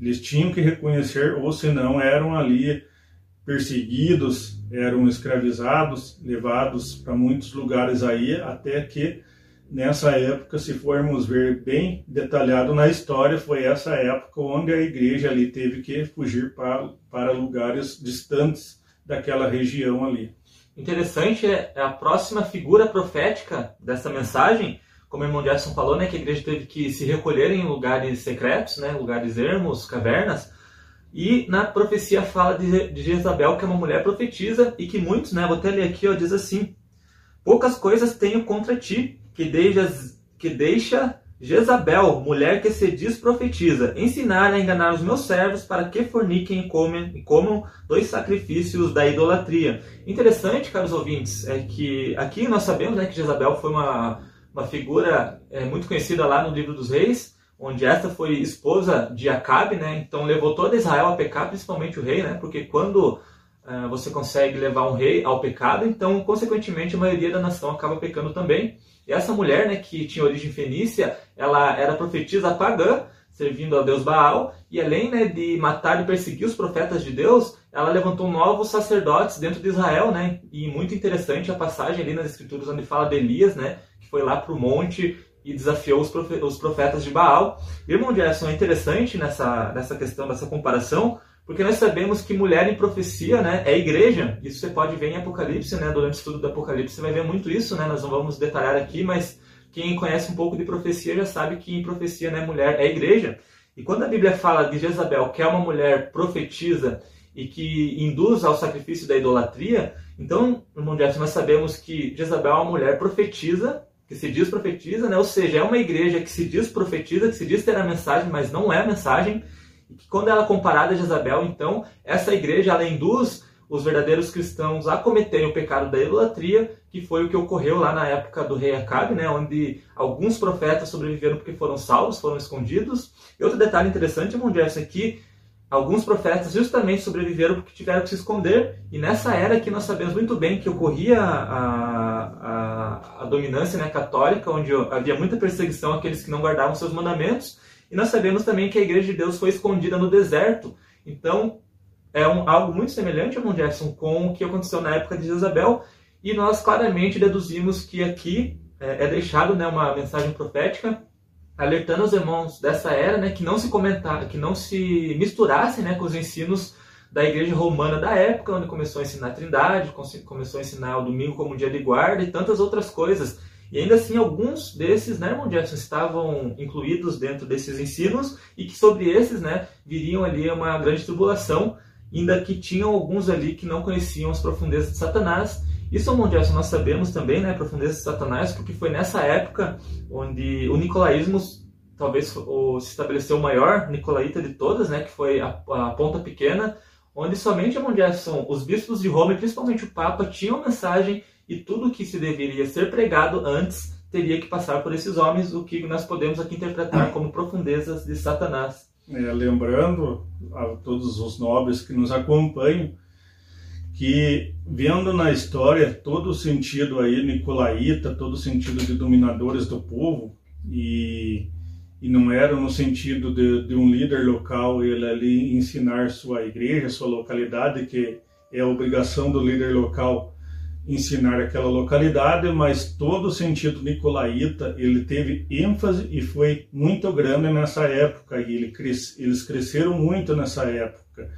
Eles 0.00 0.20
tinham 0.20 0.52
que 0.52 0.60
reconhecer, 0.60 1.34
ou 1.34 1.52
senão 1.52 2.00
eram 2.00 2.36
ali 2.36 2.84
perseguidos, 3.48 4.62
eram 4.70 5.08
escravizados, 5.08 6.20
levados 6.22 6.94
para 6.96 7.16
muitos 7.16 7.54
lugares 7.54 8.02
aí, 8.02 8.38
até 8.38 8.82
que 8.82 9.22
nessa 9.70 10.10
época, 10.10 10.58
se 10.58 10.74
formos 10.74 11.24
ver 11.24 11.64
bem 11.64 12.04
detalhado 12.06 12.74
na 12.74 12.88
história, 12.88 13.38
foi 13.38 13.64
essa 13.64 13.94
época 13.94 14.42
onde 14.42 14.70
a 14.70 14.82
igreja 14.82 15.30
ali 15.30 15.50
teve 15.50 15.80
que 15.80 16.04
fugir 16.04 16.54
para, 16.54 16.90
para 17.10 17.32
lugares 17.32 17.98
distantes 17.98 18.82
daquela 19.02 19.48
região 19.48 20.04
ali. 20.04 20.36
Interessante 20.76 21.46
é 21.46 21.72
a 21.74 21.88
próxima 21.88 22.42
figura 22.42 22.86
profética 22.86 23.74
dessa 23.80 24.10
mensagem 24.10 24.78
como 25.08 25.24
o 25.24 25.26
irmão 25.26 25.42
Jefferson 25.42 25.72
falou, 25.72 25.96
né, 25.96 26.04
que 26.04 26.18
a 26.18 26.20
igreja 26.20 26.42
teve 26.44 26.66
que 26.66 26.92
se 26.92 27.06
recolher 27.06 27.50
em 27.50 27.62
lugares 27.62 28.18
secretos, 28.18 28.76
né, 28.76 28.90
lugares 28.92 29.38
ermos, 29.38 29.86
cavernas. 29.86 30.52
E 31.12 31.46
na 31.48 31.64
profecia 31.64 32.22
fala 32.22 32.58
de, 32.58 32.88
de 32.88 33.02
Jezabel, 33.02 33.56
que 33.56 33.64
é 33.64 33.68
uma 33.68 33.76
mulher 33.76 34.02
profetisa, 34.02 34.74
e 34.78 34.86
que 34.86 34.98
muitos, 34.98 35.32
né, 35.32 35.46
vou 35.46 35.56
até 35.56 35.70
ler 35.70 35.88
aqui, 35.88 36.06
ó, 36.06 36.14
diz 36.14 36.32
assim: 36.32 36.74
Poucas 37.44 37.76
coisas 37.76 38.16
tenho 38.16 38.44
contra 38.44 38.76
ti, 38.76 39.20
que, 39.34 39.44
deixas, 39.44 40.20
que 40.38 40.50
deixa 40.50 41.18
Jezabel, 41.40 42.20
mulher 42.20 42.60
que 42.60 42.70
se 42.70 42.90
diz 42.90 43.16
profetiza, 43.16 43.94
ensinar 43.96 44.52
a 44.52 44.58
enganar 44.58 44.94
os 44.94 45.02
meus 45.02 45.20
servos 45.20 45.62
para 45.62 45.88
que 45.88 46.04
forniquem 46.04 46.60
e 46.60 46.68
comam, 46.68 47.10
e 47.14 47.22
comam 47.22 47.64
dois 47.86 48.06
sacrifícios 48.06 48.92
da 48.92 49.06
idolatria. 49.06 49.82
Interessante, 50.06 50.70
caros 50.70 50.92
ouvintes, 50.92 51.46
é 51.46 51.60
que 51.60 52.14
aqui 52.16 52.46
nós 52.48 52.64
sabemos 52.64 52.96
né, 52.96 53.06
que 53.06 53.16
Jezabel 53.16 53.56
foi 53.56 53.70
uma 53.70 54.20
uma 54.58 54.66
figura 54.66 55.40
é, 55.50 55.64
muito 55.64 55.86
conhecida 55.86 56.26
lá 56.26 56.42
no 56.42 56.54
livro 56.54 56.74
dos 56.74 56.90
reis, 56.90 57.37
onde 57.58 57.84
esta 57.84 58.08
foi 58.08 58.34
esposa 58.34 59.10
de 59.14 59.28
Acabe, 59.28 59.76
né? 59.76 59.98
Então 59.98 60.24
levou 60.24 60.54
toda 60.54 60.76
Israel 60.76 61.08
a 61.08 61.16
pecar, 61.16 61.48
principalmente 61.48 61.98
o 61.98 62.02
rei, 62.02 62.22
né? 62.22 62.34
Porque 62.40 62.64
quando 62.64 63.20
uh, 63.64 63.88
você 63.90 64.10
consegue 64.10 64.58
levar 64.58 64.88
um 64.88 64.94
rei 64.94 65.24
ao 65.24 65.40
pecado, 65.40 65.84
então 65.84 66.22
consequentemente 66.22 66.94
a 66.94 66.98
maioria 66.98 67.32
da 67.32 67.40
nação 67.40 67.70
acaba 67.70 67.96
pecando 67.96 68.32
também. 68.32 68.78
E 69.06 69.12
essa 69.12 69.32
mulher, 69.32 69.66
né, 69.66 69.76
que 69.76 70.06
tinha 70.06 70.24
origem 70.24 70.52
fenícia, 70.52 71.18
ela 71.34 71.74
era 71.76 71.94
profetisa 71.94 72.54
pagã, 72.54 73.06
servindo 73.30 73.76
ao 73.76 73.84
deus 73.84 74.02
Baal, 74.02 74.54
e 74.70 74.80
além 74.80 75.10
né, 75.10 75.24
de 75.24 75.56
matar 75.56 76.02
e 76.02 76.04
perseguir 76.04 76.46
os 76.46 76.54
profetas 76.54 77.02
de 77.02 77.12
Deus, 77.12 77.56
ela 77.72 77.90
levantou 77.90 78.30
novos 78.30 78.68
sacerdotes 78.68 79.38
dentro 79.38 79.62
de 79.62 79.68
Israel, 79.68 80.10
né? 80.10 80.40
E 80.52 80.68
muito 80.68 80.94
interessante 80.94 81.50
a 81.50 81.54
passagem 81.54 82.02
ali 82.02 82.14
nas 82.14 82.26
escrituras 82.26 82.68
onde 82.68 82.84
fala 82.84 83.08
de 83.08 83.16
Elias, 83.16 83.54
né? 83.54 83.78
Que 84.00 84.10
foi 84.10 84.22
lá 84.22 84.36
para 84.36 84.52
o 84.52 84.58
monte 84.58 85.16
e 85.48 85.54
desafiou 85.54 86.02
os 86.02 86.58
profetas 86.58 87.02
de 87.02 87.10
Baal. 87.10 87.58
Irmão 87.88 88.14
Gerson, 88.14 88.50
é 88.50 88.52
interessante 88.52 89.16
nessa, 89.16 89.72
nessa 89.72 89.96
questão, 89.96 90.28
dessa 90.28 90.44
comparação, 90.44 91.18
porque 91.46 91.64
nós 91.64 91.76
sabemos 91.76 92.20
que 92.20 92.34
mulher 92.34 92.70
em 92.70 92.76
profecia 92.76 93.40
né, 93.40 93.62
é 93.64 93.78
igreja. 93.78 94.38
Isso 94.42 94.60
você 94.60 94.68
pode 94.68 94.94
ver 94.96 95.12
em 95.12 95.16
Apocalipse, 95.16 95.74
né? 95.76 95.90
Durante 95.90 96.12
o 96.12 96.18
estudo 96.18 96.38
do 96.38 96.48
Apocalipse 96.48 96.94
você 96.94 97.00
vai 97.00 97.12
ver 97.14 97.24
muito 97.24 97.50
isso, 97.50 97.74
né? 97.76 97.86
Nós 97.86 98.02
não 98.02 98.10
vamos 98.10 98.38
detalhar 98.38 98.76
aqui, 98.76 99.02
mas 99.02 99.40
quem 99.72 99.96
conhece 99.96 100.30
um 100.30 100.36
pouco 100.36 100.54
de 100.54 100.66
profecia 100.66 101.16
já 101.16 101.24
sabe 101.24 101.56
que 101.56 101.74
em 101.74 101.82
profecia 101.82 102.30
né, 102.30 102.44
mulher 102.44 102.78
é 102.78 102.86
igreja. 102.86 103.38
E 103.74 103.82
quando 103.82 104.02
a 104.02 104.08
Bíblia 104.08 104.32
fala 104.32 104.64
de 104.64 104.78
Jezabel, 104.78 105.30
que 105.30 105.40
é 105.40 105.46
uma 105.46 105.60
mulher 105.60 106.12
profetiza 106.12 107.00
e 107.34 107.46
que 107.46 107.96
induz 108.04 108.44
ao 108.44 108.54
sacrifício 108.54 109.08
da 109.08 109.16
idolatria, 109.16 109.94
então, 110.18 110.64
irmão 110.76 110.98
Jefferson, 110.98 111.20
nós 111.20 111.30
sabemos 111.30 111.76
que 111.78 112.14
Jezabel 112.14 112.52
é 112.52 112.54
uma 112.56 112.70
mulher 112.70 112.98
profetiza 112.98 113.87
que 114.08 114.14
se 114.14 114.32
diz 114.32 114.48
profetiza, 114.48 115.08
né? 115.08 115.18
ou 115.18 115.24
seja, 115.24 115.58
é 115.58 115.62
uma 115.62 115.76
igreja 115.76 116.20
que 116.20 116.30
se 116.30 116.46
diz 116.46 116.68
profetiza, 116.68 117.28
que 117.28 117.34
se 117.34 117.44
diz 117.44 117.62
ter 117.62 117.76
a 117.76 117.84
mensagem, 117.84 118.30
mas 118.30 118.50
não 118.50 118.72
é 118.72 118.80
a 118.80 118.86
mensagem, 118.86 119.44
e 119.90 119.94
que 119.94 120.08
quando 120.08 120.28
ela 120.28 120.44
é 120.44 120.46
comparada 120.46 120.94
a 120.94 120.96
Jezabel, 120.96 121.44
então, 121.44 121.84
essa 122.02 122.34
igreja 122.34 122.72
ela 122.72 122.84
induz 122.84 123.44
os 123.68 123.84
verdadeiros 123.84 124.30
cristãos 124.30 124.88
a 124.88 124.96
cometerem 124.96 125.46
o 125.46 125.52
pecado 125.52 125.90
da 125.90 126.02
idolatria, 126.02 126.74
que 126.90 127.02
foi 127.02 127.24
o 127.24 127.28
que 127.28 127.36
ocorreu 127.36 127.78
lá 127.78 127.92
na 127.92 128.08
época 128.08 128.42
do 128.44 128.54
rei 128.54 128.74
Acabe, 128.74 129.14
né, 129.14 129.28
onde 129.28 129.82
alguns 129.94 130.38
profetas 130.38 130.88
sobreviveram 130.88 131.36
porque 131.36 131.52
foram 131.52 131.76
salvos, 131.76 132.18
foram 132.18 132.38
escondidos. 132.38 133.12
E 133.38 133.44
outro 133.44 133.58
detalhe 133.58 133.90
interessante, 133.90 134.34
irmão 134.34 134.52
Jefferson, 134.52 134.80
aqui 134.80 135.20
Alguns 135.70 136.02
profetas 136.02 136.52
justamente 136.52 137.02
sobreviveram 137.02 137.56
porque 137.56 137.74
tiveram 137.74 138.00
que 138.00 138.08
se 138.08 138.14
esconder, 138.14 138.80
e 138.90 138.98
nessa 138.98 139.34
era 139.34 139.60
que 139.60 139.70
nós 139.70 139.84
sabemos 139.84 140.14
muito 140.14 140.34
bem 140.34 140.58
que 140.58 140.68
ocorria 140.68 141.20
a, 141.20 142.24
a, 142.40 143.22
a 143.22 143.24
dominância 143.26 143.78
né, 143.78 143.90
católica, 143.90 144.50
onde 144.50 144.72
havia 144.90 145.14
muita 145.14 145.36
perseguição 145.36 145.92
àqueles 145.92 146.24
que 146.24 146.30
não 146.30 146.40
guardavam 146.40 146.74
seus 146.74 146.90
mandamentos, 146.90 147.60
e 147.90 147.94
nós 147.94 148.08
sabemos 148.08 148.44
também 148.44 148.70
que 148.70 148.78
a 148.78 148.82
igreja 148.82 149.12
de 149.12 149.18
Deus 149.18 149.38
foi 149.38 149.50
escondida 149.50 149.98
no 149.98 150.10
deserto. 150.10 150.74
Então, 151.04 151.60
é 152.14 152.26
um, 152.26 152.48
algo 152.48 152.74
muito 152.74 152.92
semelhante, 152.92 153.36
irmão 153.36 153.54
Jefferson, 153.54 153.92
com 153.92 154.28
o 154.28 154.34
que 154.34 154.44
aconteceu 154.44 154.80
na 154.80 154.96
época 154.96 155.18
de 155.18 155.26
Jezabel, 155.26 155.84
e 156.24 156.32
nós 156.32 156.62
claramente 156.62 157.18
deduzimos 157.18 157.84
que 157.84 158.02
aqui 158.02 158.58
é, 158.80 159.04
é 159.04 159.06
deixado 159.06 159.54
né, 159.54 159.66
uma 159.66 159.94
mensagem 159.94 160.32
profética 160.32 161.02
alertando 161.58 162.04
os 162.04 162.12
irmãos 162.12 162.60
dessa 162.60 162.92
era, 162.92 163.18
né, 163.18 163.30
que 163.30 163.42
não 163.42 163.58
se 163.58 163.68
comentar, 163.68 164.28
que 164.28 164.38
não 164.38 164.54
se 164.54 165.16
misturassem, 165.18 165.82
né, 165.82 165.96
com 165.96 166.04
os 166.04 166.14
ensinos 166.14 166.74
da 167.10 167.24
igreja 167.24 167.54
romana 167.54 167.98
da 167.98 168.12
época, 168.12 168.54
onde 168.54 168.68
começou 168.68 169.00
a 169.00 169.02
ensinar 169.02 169.28
a 169.28 169.32
Trindade, 169.32 169.92
começou 170.24 170.58
a 170.58 170.60
ensinar 170.60 170.98
o 170.98 171.04
domingo 171.04 171.34
como 171.34 171.56
dia 171.56 171.68
de 171.68 171.78
guarda 171.80 172.22
e 172.22 172.30
tantas 172.30 172.60
outras 172.60 172.90
coisas. 172.90 173.40
E 173.72 173.78
ainda 173.78 173.96
assim, 173.96 174.16
alguns 174.16 174.74
desses, 174.74 175.18
né, 175.18 175.30
irmão 175.30 175.50
Jefferson, 175.50 175.74
estavam 175.74 176.54
incluídos 176.58 177.18
dentro 177.18 177.44
desses 177.44 177.80
ensinos 177.80 178.38
e 178.56 178.64
que 178.64 178.78
sobre 178.78 179.10
esses, 179.10 179.40
né, 179.40 179.66
viriam 179.84 180.24
ali 180.24 180.48
uma 180.48 180.78
grande 180.78 181.04
tribulação, 181.04 181.76
ainda 182.14 182.40
que 182.40 182.58
tinham 182.58 182.90
alguns 182.90 183.28
ali 183.28 183.54
que 183.54 183.66
não 183.66 183.82
conheciam 183.82 184.30
as 184.30 184.40
profundezas 184.40 184.92
de 184.92 184.98
Satanás 184.98 185.62
isso, 185.90 186.10
irmão 186.10 186.30
Jefferson, 186.30 186.54
nós 186.54 186.66
sabemos 186.66 187.12
também, 187.12 187.40
né, 187.40 187.50
a 187.50 187.54
profundeza 187.54 187.94
de 187.94 188.02
Satanás, 188.02 188.52
porque 188.52 188.72
foi 188.72 188.90
nessa 188.90 189.22
época 189.22 189.78
onde 190.10 190.68
o 190.68 190.76
nicolaísmo 190.76 191.38
talvez 191.96 192.28
se 192.28 192.90
estabeleceu 192.90 193.36
o 193.36 193.42
maior 193.42 193.90
nicolaíta 193.90 194.40
de 194.40 194.50
todas, 194.54 194.88
né, 194.88 195.00
que 195.00 195.10
foi 195.10 195.40
a, 195.40 195.48
a 195.48 195.90
ponta 195.90 196.18
pequena, 196.18 196.76
onde 197.14 197.36
somente, 197.36 197.74
Jefferson, 197.74 198.46
os 198.48 198.64
bispos 198.64 199.00
de 199.00 199.08
Roma 199.08 199.32
e 199.32 199.36
principalmente 199.36 199.84
o 199.84 199.90
Papa 199.90 200.24
tinham 200.26 200.62
mensagem 200.62 201.24
e 201.48 201.56
tudo 201.56 201.90
que 201.90 202.04
se 202.04 202.18
deveria 202.18 202.66
ser 202.66 202.90
pregado 202.90 203.44
antes 203.44 203.98
teria 204.10 204.40
que 204.40 204.46
passar 204.46 204.82
por 204.82 204.94
esses 204.94 205.16
homens, 205.16 205.52
o 205.52 205.64
que 205.64 205.86
nós 205.86 206.04
podemos 206.04 206.38
aqui 206.38 206.54
interpretar 206.54 207.12
como 207.12 207.32
profundezas 207.32 208.04
de 208.04 208.16
Satanás. 208.16 208.88
É, 209.10 209.32
lembrando 209.32 210.26
a 210.54 210.64
todos 210.76 211.18
os 211.18 211.38
nobres 211.38 211.82
que 211.82 211.92
nos 211.92 212.10
acompanham, 212.10 212.92
que 213.98 214.54
vendo 214.64 215.12
na 215.12 215.32
história 215.32 215.92
todo 215.92 216.30
o 216.30 216.34
sentido 216.34 217.00
aí 217.00 217.20
nicolaíta, 217.26 218.14
todo 218.14 218.34
o 218.34 218.36
sentido 218.36 218.78
de 218.86 218.94
dominadores 218.94 219.66
do 219.66 219.80
povo 219.80 220.38
e, 220.70 221.48
e 222.00 222.08
não 222.08 222.30
era 222.30 222.54
no 222.54 222.70
sentido 222.70 223.34
de, 223.34 223.66
de, 223.66 223.74
um 223.74 223.90
líder 223.90 224.24
local 224.24 224.84
ele 224.84 225.04
ali 225.04 225.56
ensinar 225.56 226.10
sua 226.10 226.46
igreja, 226.46 226.88
sua 226.88 227.08
localidade, 227.08 227.86
que 227.86 228.20
é 228.52 228.60
a 228.60 228.68
obrigação 228.68 229.32
do 229.32 229.44
líder 229.44 229.74
local 229.74 230.32
ensinar 230.86 231.40
aquela 231.40 231.68
localidade, 231.68 232.48
mas 232.52 232.92
todo 232.92 233.26
o 233.26 233.32
sentido 233.32 233.82
nicolaíta 233.82 234.76
ele 234.78 235.06
teve 235.06 235.44
ênfase 235.50 236.06
e 236.12 236.22
foi 236.22 236.68
muito 236.72 237.12
grande 237.12 237.52
nessa 237.52 237.82
época 237.88 238.40
e 238.40 238.54
ele 238.54 238.72
eles 239.18 239.42
cresceram 239.42 239.98
muito 239.98 240.36
nessa 240.36 240.66
época. 240.66 241.28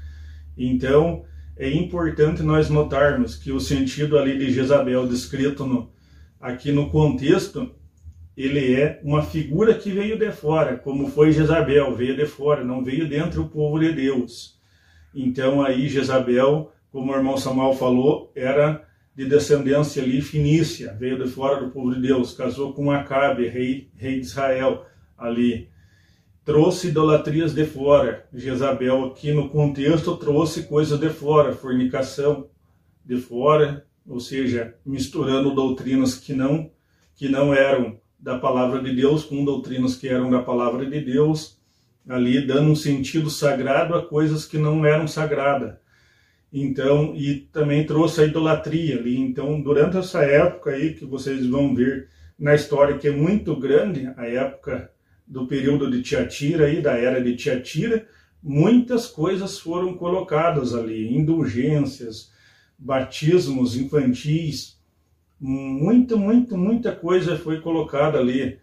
Então 0.58 1.24
é 1.60 1.70
importante 1.70 2.42
nós 2.42 2.70
notarmos 2.70 3.36
que 3.36 3.52
o 3.52 3.60
sentido 3.60 4.18
ali 4.18 4.38
de 4.38 4.50
Jezabel 4.50 5.06
descrito 5.06 5.66
no, 5.66 5.92
aqui 6.40 6.72
no 6.72 6.88
contexto, 6.88 7.70
ele 8.34 8.74
é 8.74 8.98
uma 9.04 9.22
figura 9.22 9.74
que 9.74 9.90
veio 9.90 10.18
de 10.18 10.32
fora, 10.32 10.78
como 10.78 11.08
foi 11.08 11.32
Jezabel, 11.32 11.94
veio 11.94 12.16
de 12.16 12.24
fora, 12.24 12.64
não 12.64 12.82
veio 12.82 13.06
dentro 13.06 13.42
do 13.42 13.50
povo 13.50 13.78
de 13.78 13.92
Deus. 13.92 14.58
Então 15.14 15.62
aí 15.62 15.86
Jezabel, 15.86 16.72
como 16.90 17.12
o 17.12 17.14
irmão 17.14 17.36
Samuel 17.36 17.74
falou, 17.74 18.32
era 18.34 18.82
de 19.14 19.26
descendência 19.26 20.02
ali 20.02 20.22
finícia, 20.22 20.96
veio 20.98 21.22
de 21.22 21.28
fora 21.28 21.62
do 21.62 21.70
povo 21.70 21.94
de 21.94 22.00
Deus, 22.00 22.32
casou 22.32 22.72
com 22.72 22.90
Acabe, 22.90 23.46
rei, 23.48 23.90
rei 23.96 24.18
de 24.18 24.24
Israel 24.24 24.86
ali 25.18 25.68
trouxe 26.44 26.88
idolatrias 26.88 27.54
de 27.54 27.64
fora. 27.64 28.26
Jezabel 28.32 29.06
aqui 29.06 29.32
no 29.32 29.48
contexto 29.48 30.16
trouxe 30.16 30.64
coisas 30.64 30.98
de 30.98 31.10
fora, 31.10 31.52
fornicação 31.52 32.48
de 33.04 33.16
fora, 33.18 33.86
ou 34.06 34.20
seja, 34.20 34.74
misturando 34.84 35.54
doutrinas 35.54 36.14
que 36.14 36.32
não 36.32 36.70
que 37.14 37.28
não 37.28 37.52
eram 37.52 38.00
da 38.18 38.38
palavra 38.38 38.82
de 38.82 38.94
Deus 38.94 39.24
com 39.24 39.44
doutrinas 39.44 39.94
que 39.96 40.08
eram 40.08 40.30
da 40.30 40.40
palavra 40.40 40.86
de 40.86 41.00
Deus, 41.02 41.58
ali 42.08 42.46
dando 42.46 42.70
um 42.70 42.76
sentido 42.76 43.28
sagrado 43.28 43.94
a 43.94 44.06
coisas 44.06 44.46
que 44.46 44.56
não 44.56 44.86
eram 44.86 45.06
sagradas. 45.06 45.74
Então, 46.52 47.14
e 47.14 47.40
também 47.52 47.84
trouxe 47.84 48.22
a 48.22 48.24
idolatria 48.24 48.98
ali. 48.98 49.18
Então, 49.18 49.60
durante 49.60 49.98
essa 49.98 50.22
época 50.22 50.70
aí 50.70 50.94
que 50.94 51.04
vocês 51.04 51.46
vão 51.46 51.74
ver 51.74 52.08
na 52.38 52.54
história 52.54 52.96
que 52.96 53.08
é 53.08 53.12
muito 53.12 53.54
grande, 53.54 54.10
a 54.16 54.26
época 54.26 54.90
do 55.30 55.46
período 55.46 55.88
de 55.88 56.02
Tiatira 56.02 56.68
e 56.68 56.82
da 56.82 56.98
era 56.98 57.22
de 57.22 57.36
Tiatira, 57.36 58.04
muitas 58.42 59.06
coisas 59.06 59.60
foram 59.60 59.94
colocadas 59.94 60.74
ali, 60.74 61.16
indulgências, 61.16 62.32
batismos 62.76 63.76
infantis, 63.76 64.76
muita, 65.38 66.16
muita, 66.16 66.56
muita 66.56 66.92
coisa 66.92 67.38
foi 67.38 67.60
colocada 67.60 68.18
ali 68.18 68.58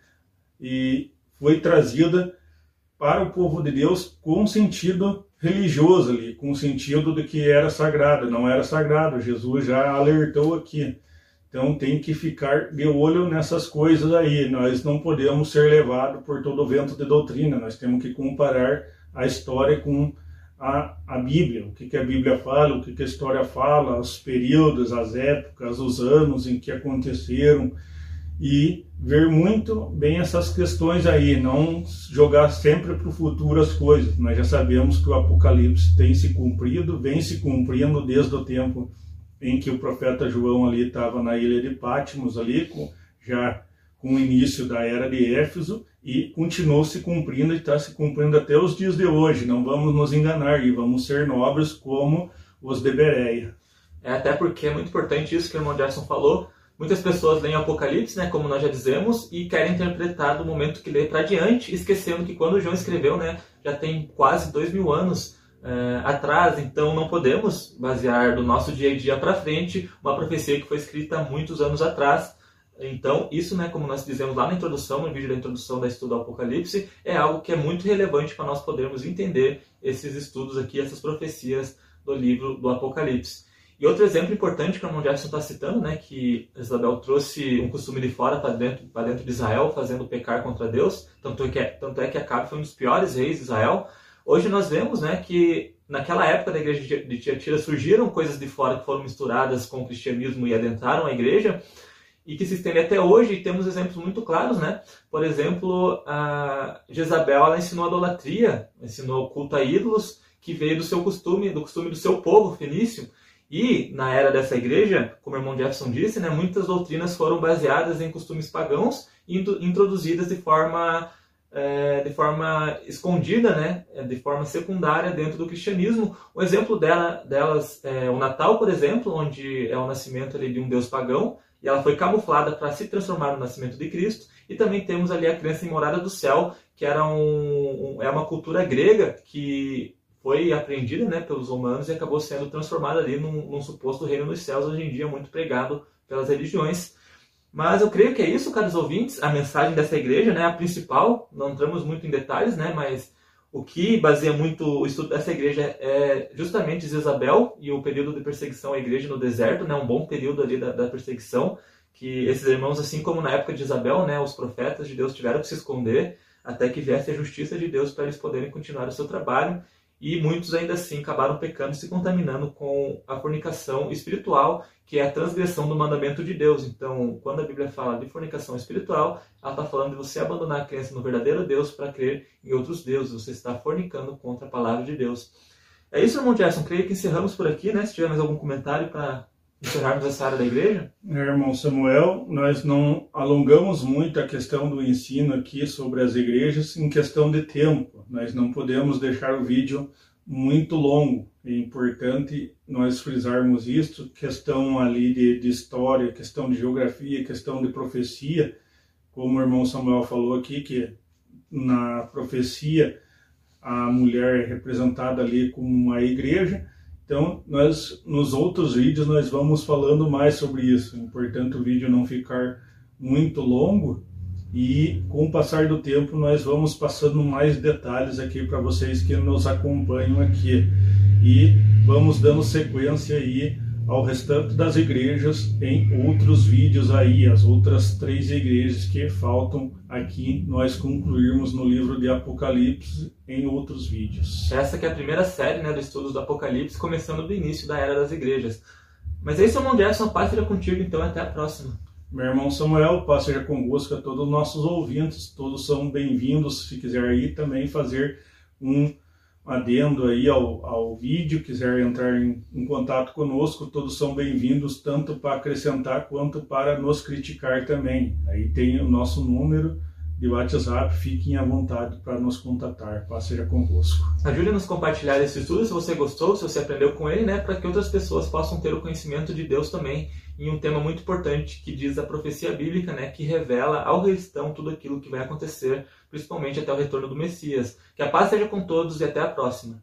e 0.59 1.09
foi 1.39 1.61
trazida 1.61 2.35
para 2.99 3.23
o 3.23 3.31
povo 3.31 3.63
de 3.63 3.71
Deus 3.71 4.17
com 4.21 4.45
sentido 4.45 5.25
religioso 5.37 6.11
ali, 6.11 6.35
com 6.35 6.53
sentido 6.53 7.15
de 7.15 7.23
que 7.23 7.49
era 7.49 7.69
sagrado, 7.69 8.29
não 8.29 8.49
era 8.49 8.63
sagrado. 8.63 9.21
Jesus 9.21 9.65
já 9.65 9.91
alertou 9.91 10.55
aqui. 10.55 10.99
Então 11.49 11.75
tem 11.75 11.99
que 11.99 12.13
ficar 12.13 12.73
de 12.73 12.85
olho 12.85 13.29
nessas 13.29 13.67
coisas 13.67 14.13
aí. 14.13 14.49
Nós 14.49 14.83
não 14.83 14.99
podemos 14.99 15.51
ser 15.51 15.69
levados 15.69 16.23
por 16.23 16.41
todo 16.41 16.61
o 16.61 16.67
vento 16.67 16.95
de 16.95 17.05
doutrina. 17.05 17.57
Nós 17.57 17.77
temos 17.77 18.01
que 18.01 18.13
comparar 18.13 18.83
a 19.13 19.25
história 19.25 19.79
com 19.79 20.13
a, 20.59 20.97
a 21.07 21.17
Bíblia. 21.17 21.65
O 21.65 21.71
que, 21.71 21.87
que 21.87 21.97
a 21.97 22.03
Bíblia 22.03 22.37
fala, 22.37 22.75
o 22.75 22.81
que, 22.81 22.93
que 22.93 23.01
a 23.03 23.05
história 23.05 23.43
fala, 23.43 23.99
os 23.99 24.17
períodos, 24.19 24.91
as 24.91 25.15
épocas, 25.15 25.79
os 25.79 25.99
anos 25.99 26.47
em 26.47 26.59
que 26.59 26.71
aconteceram 26.71 27.71
e 28.39 28.85
ver 28.99 29.29
muito 29.29 29.89
bem 29.89 30.19
essas 30.19 30.53
questões 30.53 31.07
aí, 31.07 31.39
não 31.39 31.83
jogar 32.11 32.49
sempre 32.49 32.93
para 32.95 33.07
o 33.07 33.11
futuro 33.11 33.61
as 33.61 33.73
coisas. 33.73 34.17
Nós 34.17 34.37
já 34.37 34.43
sabemos 34.43 34.97
que 34.99 35.09
o 35.09 35.13
Apocalipse 35.13 35.95
tem 35.95 36.13
se 36.13 36.33
cumprido, 36.33 36.99
vem 36.99 37.21
se 37.21 37.39
cumprindo 37.39 38.05
desde 38.05 38.35
o 38.35 38.45
tempo 38.45 38.91
em 39.41 39.59
que 39.59 39.69
o 39.69 39.79
profeta 39.79 40.29
João 40.29 40.67
ali 40.67 40.87
estava 40.87 41.21
na 41.21 41.37
ilha 41.37 41.61
de 41.61 41.75
Patmos 41.75 42.37
ali, 42.37 42.65
com, 42.65 42.91
já 43.25 43.63
com 43.99 44.15
o 44.15 44.19
início 44.19 44.65
da 44.65 44.85
era 44.85 45.09
de 45.09 45.35
Éfeso, 45.35 45.85
e 46.03 46.29
continuou 46.29 46.85
se 46.85 47.01
cumprindo 47.01 47.53
e 47.53 47.57
está 47.57 47.77
se 47.77 47.91
cumprindo 47.91 48.37
até 48.37 48.57
os 48.57 48.77
dias 48.77 48.95
de 48.95 49.05
hoje. 49.05 49.45
Não 49.45 49.63
vamos 49.63 49.93
nos 49.93 50.13
enganar 50.13 50.65
e 50.65 50.71
vamos 50.71 51.05
ser 51.05 51.27
nobres 51.27 51.73
como 51.73 52.31
os 52.61 52.81
de 52.81 52.91
Bereia. 52.91 53.55
É 54.03 54.13
até 54.13 54.33
porque 54.33 54.67
é 54.67 54.73
muito 54.73 54.87
importante 54.87 55.35
isso 55.35 55.51
que 55.51 55.57
o 55.57 55.59
irmão 55.59 55.75
Jackson 55.75 56.05
falou. 56.05 56.49
Muitas 56.79 57.01
pessoas 57.01 57.41
leem 57.41 57.55
Apocalipse, 57.55 58.17
né, 58.17 58.27
como 58.27 58.47
nós 58.47 58.61
já 58.61 58.67
dizemos, 58.67 59.27
e 59.31 59.49
querem 59.49 59.73
interpretar 59.73 60.37
do 60.37 60.45
momento 60.45 60.81
que 60.81 60.91
lê 60.91 61.05
para 61.05 61.23
diante, 61.23 61.73
esquecendo 61.73 62.23
que 62.23 62.35
quando 62.35 62.61
João 62.61 62.75
escreveu, 62.75 63.17
né, 63.17 63.39
já 63.65 63.75
tem 63.75 64.11
quase 64.15 64.53
dois 64.53 64.71
mil 64.71 64.93
anos 64.93 65.36
é, 65.63 66.01
atrás, 66.03 66.59
então 66.59 66.95
não 66.95 67.07
podemos 67.07 67.75
basear 67.79 68.35
do 68.35 68.43
nosso 68.43 68.71
dia 68.71 68.91
a 68.91 68.97
dia 68.97 69.17
para 69.17 69.33
frente 69.33 69.89
uma 70.03 70.15
profecia 70.15 70.59
que 70.59 70.67
foi 70.67 70.77
escrita 70.77 71.23
muitos 71.23 71.61
anos 71.61 71.81
atrás. 71.81 72.35
Então, 72.79 73.27
isso, 73.31 73.57
né, 73.57 73.69
como 73.69 73.87
nós 73.87 74.05
dizemos 74.05 74.35
lá 74.35 74.47
na 74.47 74.53
introdução, 74.53 75.01
no 75.01 75.11
vídeo 75.11 75.29
da 75.29 75.35
introdução 75.35 75.79
da 75.79 75.87
estudo 75.87 76.15
do 76.15 76.21
Apocalipse, 76.21 76.89
é 77.03 77.17
algo 77.17 77.41
que 77.41 77.51
é 77.51 77.55
muito 77.55 77.85
relevante 77.85 78.35
para 78.35 78.45
nós 78.45 78.61
podermos 78.61 79.03
entender 79.03 79.63
esses 79.81 80.15
estudos 80.15 80.57
aqui, 80.57 80.79
essas 80.79 80.99
profecias 80.99 81.77
do 82.05 82.13
livro 82.13 82.55
do 82.55 82.69
Apocalipse. 82.69 83.47
E 83.79 83.85
outro 83.85 84.03
exemplo 84.03 84.33
importante 84.33 84.79
que 84.79 84.85
o 84.85 84.89
Jefferson 84.89 85.25
está 85.25 85.41
citando, 85.41 85.79
né, 85.81 85.97
que 85.97 86.49
Isabel 86.55 86.97
trouxe 86.97 87.59
um 87.61 87.69
costume 87.69 88.01
de 88.01 88.09
fora 88.09 88.39
para 88.39 88.53
dentro, 88.53 88.87
para 88.87 89.07
dentro 89.07 89.23
de 89.23 89.29
Israel, 89.29 89.71
fazendo 89.71 90.07
pecar 90.07 90.41
contra 90.41 90.67
Deus, 90.67 91.09
tanto 91.21 91.43
é 91.43 91.49
que, 91.49 91.63
tanto 91.63 92.01
é 92.01 92.07
que 92.07 92.17
Acabe 92.17 92.49
foi 92.49 92.57
um 92.57 92.61
dos 92.61 92.73
piores 92.73 93.15
reis 93.15 93.37
de 93.37 93.43
Israel. 93.43 93.87
Hoje 94.29 94.49
nós 94.49 94.67
vemos 94.67 94.99
né, 94.99 95.23
que 95.25 95.77
naquela 95.87 96.27
época 96.27 96.51
da 96.51 96.59
igreja 96.59 97.01
de 97.01 97.17
Tiatira 97.17 97.57
surgiram 97.57 98.09
coisas 98.09 98.37
de 98.37 98.45
fora 98.45 98.77
que 98.77 98.83
foram 98.83 99.03
misturadas 99.03 99.65
com 99.65 99.83
o 99.83 99.87
cristianismo 99.87 100.45
e 100.45 100.53
adentraram 100.53 101.05
a 101.05 101.13
igreja, 101.13 101.63
e 102.25 102.35
que 102.35 102.45
se 102.45 102.55
estende 102.55 102.79
até 102.79 102.99
hoje, 102.99 103.35
e 103.35 103.41
temos 103.41 103.65
exemplos 103.65 103.95
muito 103.95 104.21
claros, 104.23 104.59
né? 104.59 104.81
Por 105.09 105.23
exemplo, 105.23 106.03
a 106.05 106.81
Jezabel 106.89 107.45
ela 107.45 107.57
ensinou 107.57 107.85
a 107.85 107.87
idolatria, 107.87 108.67
ensinou 108.81 109.29
culto 109.29 109.55
a 109.55 109.63
ídolos, 109.63 110.21
que 110.41 110.51
veio 110.51 110.75
do 110.75 110.83
seu 110.83 111.01
costume, 111.05 111.51
do 111.51 111.61
costume 111.61 111.89
do 111.89 111.95
seu 111.95 112.21
povo 112.21 112.57
fenício, 112.57 113.09
e 113.49 113.93
na 113.93 114.13
era 114.13 114.29
dessa 114.29 114.57
igreja, 114.57 115.17
como 115.21 115.37
o 115.37 115.39
irmão 115.39 115.55
Jefferson 115.55 115.89
disse, 115.89 116.19
né, 116.19 116.29
muitas 116.29 116.67
doutrinas 116.67 117.15
foram 117.15 117.39
baseadas 117.39 118.01
em 118.01 118.11
costumes 118.11 118.49
pagãos 118.49 119.07
e 119.25 119.37
introduzidas 119.37 120.27
de 120.27 120.35
forma, 120.35 121.09
é, 121.51 122.01
de 122.01 122.13
forma 122.13 122.79
escondida, 122.85 123.55
né, 123.55 123.85
de 124.07 124.17
forma 124.17 124.45
secundária 124.45 125.11
dentro 125.11 125.37
do 125.37 125.47
cristianismo. 125.47 126.15
O 126.33 126.41
exemplo 126.41 126.79
dela, 126.79 127.23
delas 127.25 127.83
é 127.83 128.09
o 128.09 128.17
Natal, 128.17 128.59
por 128.59 128.69
exemplo, 128.69 129.13
onde 129.13 129.69
é 129.69 129.77
o 129.77 129.87
nascimento 129.87 130.37
ali, 130.37 130.51
de 130.51 130.59
um 130.59 130.69
deus 130.69 130.87
pagão, 130.87 131.37
e 131.61 131.67
ela 131.67 131.81
foi 131.81 131.95
camuflada 131.95 132.51
para 132.51 132.71
se 132.71 132.87
transformar 132.87 133.33
no 133.33 133.39
nascimento 133.39 133.77
de 133.77 133.89
Cristo. 133.89 134.27
E 134.49 134.55
também 134.55 134.85
temos 134.85 135.11
ali 135.11 135.27
a 135.27 135.37
crença 135.37 135.65
em 135.65 135.69
morada 135.69 135.99
do 135.99 136.09
céu, 136.09 136.55
que 136.75 136.85
era 136.85 137.05
um, 137.05 137.97
um, 137.97 138.03
é 138.03 138.09
uma 138.09 138.25
cultura 138.25 138.63
grega 138.63 139.15
que 139.25 139.97
foi 140.21 140.51
apreendida 140.53 141.05
né, 141.05 141.21
pelos 141.21 141.49
romanos 141.49 141.89
e 141.89 141.93
acabou 141.93 142.19
sendo 142.19 142.49
transformada 142.49 142.99
ali 142.99 143.19
num, 143.19 143.49
num, 143.49 143.61
suposto 143.61 144.05
reino 144.05 144.25
dos 144.25 144.41
céus, 144.41 144.65
hoje 144.65 144.83
em 144.83 144.91
dia 144.91 145.07
muito 145.07 145.29
pregado 145.29 145.85
pelas 146.07 146.29
religiões. 146.29 146.95
Mas 147.57 147.81
eu 147.81 147.89
creio 147.89 148.13
que 148.13 148.21
é 148.21 148.29
isso, 148.29 148.51
caros 148.51 148.75
ouvintes, 148.75 149.23
a 149.23 149.31
mensagem 149.31 149.73
dessa 149.73 149.97
igreja, 149.97 150.31
né, 150.31 150.45
a 150.45 150.53
principal, 150.53 151.27
não 151.31 151.49
entramos 151.49 151.83
muito 151.83 152.05
em 152.05 152.11
detalhes, 152.11 152.55
né, 152.55 152.71
mas 152.71 153.11
o 153.51 153.63
que 153.63 153.99
baseia 153.99 154.31
muito 154.31 154.63
o 154.63 154.85
estudo 154.85 155.09
dessa 155.09 155.31
igreja 155.31 155.63
é 155.79 156.29
justamente 156.35 156.85
Isabel 156.85 157.57
e 157.59 157.71
o 157.71 157.81
período 157.81 158.13
de 158.13 158.21
perseguição 158.21 158.73
à 158.73 158.77
igreja 158.77 159.09
no 159.09 159.17
deserto, 159.17 159.63
né, 159.63 159.73
um 159.73 159.87
bom 159.87 160.05
período 160.05 160.43
ali 160.43 160.55
da, 160.55 160.71
da 160.71 160.87
perseguição, 160.87 161.57
que 161.95 162.27
esses 162.27 162.45
irmãos, 162.45 162.79
assim 162.79 163.01
como 163.01 163.23
na 163.23 163.31
época 163.31 163.53
de 163.53 163.63
Isabel, 163.63 164.05
né, 164.05 164.19
os 164.19 164.33
profetas 164.33 164.87
de 164.87 164.93
Deus 164.93 165.15
tiveram 165.15 165.41
que 165.41 165.47
se 165.47 165.55
esconder 165.55 166.19
até 166.43 166.69
que 166.69 166.79
viesse 166.79 167.09
a 167.09 167.15
justiça 167.15 167.57
de 167.57 167.67
Deus 167.67 167.91
para 167.91 168.03
eles 168.03 168.17
poderem 168.17 168.51
continuar 168.51 168.87
o 168.87 168.91
seu 168.91 169.07
trabalho 169.07 169.63
e 169.99 170.21
muitos 170.21 170.53
ainda 170.53 170.73
assim 170.73 170.99
acabaram 170.99 171.37
pecando 171.37 171.71
e 171.71 171.75
se 171.75 171.89
contaminando 171.89 172.51
com 172.51 173.01
a 173.07 173.19
fornicação 173.19 173.91
espiritual, 173.91 174.63
que 174.85 174.99
é 174.99 175.07
a 175.07 175.11
transgressão 175.11 175.67
do 175.67 175.75
mandamento 175.75 176.23
de 176.23 176.33
Deus. 176.33 176.65
Então, 176.65 177.19
quando 177.21 177.41
a 177.41 177.45
Bíblia 177.45 177.69
fala 177.69 177.99
de 177.99 178.07
fornicação 178.07 178.55
espiritual, 178.55 179.21
ela 179.41 179.51
está 179.51 179.65
falando 179.65 179.91
de 179.91 179.95
você 179.95 180.19
abandonar 180.19 180.61
a 180.61 180.65
crença 180.65 180.93
no 180.93 181.01
verdadeiro 181.01 181.45
Deus 181.45 181.71
para 181.71 181.91
crer 181.91 182.27
em 182.43 182.53
outros 182.53 182.83
deuses. 182.83 183.13
Você 183.13 183.31
está 183.31 183.55
fornicando 183.55 184.15
contra 184.17 184.47
a 184.47 184.51
palavra 184.51 184.85
de 184.85 184.95
Deus. 184.95 185.31
É 185.91 186.03
isso, 186.03 186.19
irmão 186.19 186.33
Jackson. 186.33 186.63
Creio 186.63 186.85
que 186.85 186.93
encerramos 186.93 187.35
por 187.35 187.47
aqui, 187.47 187.73
né? 187.73 187.85
Se 187.85 187.95
tiver 187.95 188.07
mais 188.07 188.19
algum 188.19 188.37
comentário 188.37 188.89
para 188.89 189.27
encerrarmos 189.61 190.05
essa 190.05 190.25
área 190.25 190.37
da 190.37 190.45
igreja? 190.45 190.93
É, 191.07 191.17
irmão 191.17 191.53
Samuel, 191.53 192.25
nós 192.29 192.63
não 192.63 193.09
alongamos 193.13 193.83
muito 193.83 194.19
a 194.19 194.27
questão 194.27 194.69
do 194.69 194.81
ensino 194.81 195.33
aqui 195.33 195.65
sobre 195.65 196.01
as 196.01 196.15
igrejas 196.15 196.77
em 196.77 196.89
questão 196.89 197.31
de 197.31 197.43
tempo. 197.43 198.05
Nós 198.09 198.33
não 198.33 198.51
podemos 198.51 198.99
deixar 198.99 199.33
o 199.39 199.43
vídeo 199.43 199.91
muito 200.25 200.75
longo. 200.75 201.31
É 201.45 201.53
importante 201.53 202.53
nós 202.67 202.99
frisarmos 202.99 203.67
isso, 203.67 204.09
questão 204.09 204.77
ali 204.77 205.13
de, 205.13 205.39
de 205.39 205.49
história, 205.49 206.11
questão 206.11 206.49
de 206.49 206.57
geografia, 206.57 207.23
questão 207.23 207.61
de 207.61 207.71
profecia, 207.71 208.57
como 209.11 209.39
o 209.39 209.41
irmão 209.41 209.65
Samuel 209.65 210.03
falou 210.03 210.37
aqui, 210.37 210.61
que 210.61 210.93
na 211.49 212.01
profecia 212.01 213.01
a 213.61 213.89
mulher 213.89 214.43
é 214.43 214.45
representada 214.45 215.21
ali 215.21 215.49
como 215.49 215.67
uma 215.67 216.01
igreja, 216.01 216.67
então, 217.07 217.41
nós 217.47 218.03
nos 218.05 218.33
outros 218.33 218.75
vídeos 218.75 219.07
nós 219.07 219.29
vamos 219.29 219.63
falando 219.63 220.11
mais 220.11 220.35
sobre 220.35 220.63
isso. 220.63 220.97
É 220.97 220.99
importante 220.99 221.55
o 221.55 221.63
vídeo 221.63 221.89
não 221.89 222.05
ficar 222.05 222.57
muito 222.99 223.39
longo 223.39 224.03
e 224.53 225.01
com 225.07 225.25
o 225.25 225.31
passar 225.31 225.69
do 225.69 225.77
tempo 225.77 226.17
nós 226.17 226.43
vamos 226.43 226.75
passando 226.75 227.23
mais 227.23 227.55
detalhes 227.61 228.19
aqui 228.19 228.45
para 228.45 228.59
vocês 228.59 229.03
que 229.03 229.15
nos 229.15 229.47
acompanham 229.47 230.19
aqui 230.19 230.67
e 231.23 231.53
vamos 231.85 232.19
dando 232.19 232.43
sequência 232.43 233.15
aí 233.15 233.57
ao 233.87 234.03
restante 234.03 234.53
das 234.53 234.75
igrejas 234.75 235.55
em 235.61 236.05
outros 236.05 236.45
vídeos 236.45 236.91
aí, 236.91 237.25
as 237.25 237.45
outras 237.45 237.97
três 237.97 238.29
igrejas 238.29 238.85
que 238.85 239.09
faltam 239.09 239.71
aqui 239.87 240.43
nós 240.45 240.75
concluirmos 240.75 241.53
no 241.53 241.63
livro 241.63 241.97
de 241.99 242.09
Apocalipse 242.09 243.13
em 243.25 243.47
outros 243.47 243.87
vídeos. 243.87 244.51
Essa 244.51 244.77
que 244.77 244.85
é 244.85 244.91
a 244.91 244.95
primeira 244.95 245.23
série 245.23 245.63
né, 245.63 245.71
do 245.71 245.79
estudos 245.79 246.11
do 246.11 246.19
Apocalipse, 246.19 246.77
começando 246.77 247.25
do 247.25 247.33
início 247.33 247.65
da 247.65 247.77
Era 247.79 247.95
das 247.95 248.11
Igrejas. 248.11 248.61
Mas 249.23 249.39
é 249.39 249.45
isso, 249.45 249.57
irmão 249.57 249.77
Jefferson, 249.77 250.09
paz 250.09 250.31
seja 250.31 250.45
contigo, 250.45 250.81
então 250.81 251.01
até 251.01 251.21
a 251.21 251.25
próxima. 251.25 251.79
Meu 252.11 252.25
irmão 252.25 252.51
Samuel, 252.51 253.05
paz 253.05 253.23
seja 253.23 253.43
convosco 253.43 253.93
a 253.95 254.01
todos 254.01 254.25
os 254.25 254.29
nossos 254.29 254.65
ouvintes, 254.65 255.29
todos 255.29 255.65
são 255.65 255.89
bem-vindos, 255.89 256.67
se 256.67 256.77
quiser 256.77 257.03
aí 257.05 257.33
também 257.33 257.67
fazer 257.67 258.19
um 258.61 258.93
adendo 259.47 260.07
aí 260.07 260.27
ao, 260.27 260.65
ao 260.65 260.95
vídeo, 260.97 261.41
quiser 261.41 261.79
entrar 261.79 262.21
em, 262.21 262.43
em 262.53 262.65
contato 262.65 263.13
conosco, 263.13 263.67
todos 263.67 263.97
são 263.97 264.13
bem-vindos, 264.13 264.81
tanto 264.81 265.15
para 265.15 265.35
acrescentar 265.35 266.09
quanto 266.09 266.41
para 266.41 266.77
nos 266.77 267.01
criticar 267.01 267.65
também. 267.65 268.17
Aí 268.27 268.49
tem 268.49 268.79
o 268.81 268.89
nosso 268.89 269.23
número 269.23 269.79
de 270.17 270.27
WhatsApp, 270.27 270.95
fiquem 270.95 271.37
à 271.37 271.43
vontade 271.43 271.97
para 271.97 272.19
nos 272.19 272.37
contatar, 272.37 273.05
paz 273.07 273.25
seja 273.25 273.45
convosco. 273.45 274.03
Ajude-nos 274.25 274.65
a 274.65 274.67
compartilhar 274.67 275.21
esse 275.21 275.39
estudo 275.39 275.65
se 275.65 275.71
você 275.71 275.93
gostou, 275.93 276.35
se 276.35 276.43
você 276.43 276.59
aprendeu 276.59 276.93
com 276.93 277.07
ele, 277.07 277.23
né, 277.23 277.37
para 277.37 277.55
que 277.55 277.67
outras 277.67 277.89
pessoas 277.89 278.27
possam 278.27 278.59
ter 278.59 278.73
o 278.73 278.81
conhecimento 278.81 279.33
de 279.33 279.43
Deus 279.43 279.69
também 279.69 280.09
em 280.39 280.49
um 280.49 280.59
tema 280.59 280.79
muito 280.79 281.01
importante 281.01 281.61
que 281.63 281.75
diz 281.75 281.97
a 281.97 282.03
profecia 282.03 282.51
bíblica, 282.51 282.93
né, 282.93 283.11
que 283.11 283.23
revela 283.23 283.83
ao 283.83 284.03
cristão 284.03 284.53
tudo 284.53 284.71
aquilo 284.71 284.99
que 284.99 285.09
vai 285.09 285.21
acontecer, 285.21 285.85
principalmente 286.09 286.59
até 286.59 286.71
o 286.71 286.77
retorno 286.77 287.07
do 287.07 287.15
Messias. 287.15 287.77
Que 287.95 288.01
a 288.01 288.09
paz 288.09 288.29
seja 288.29 288.47
com 288.47 288.65
todos 288.65 288.99
e 288.99 289.03
até 289.03 289.19
a 289.19 289.27
próxima. 289.27 289.81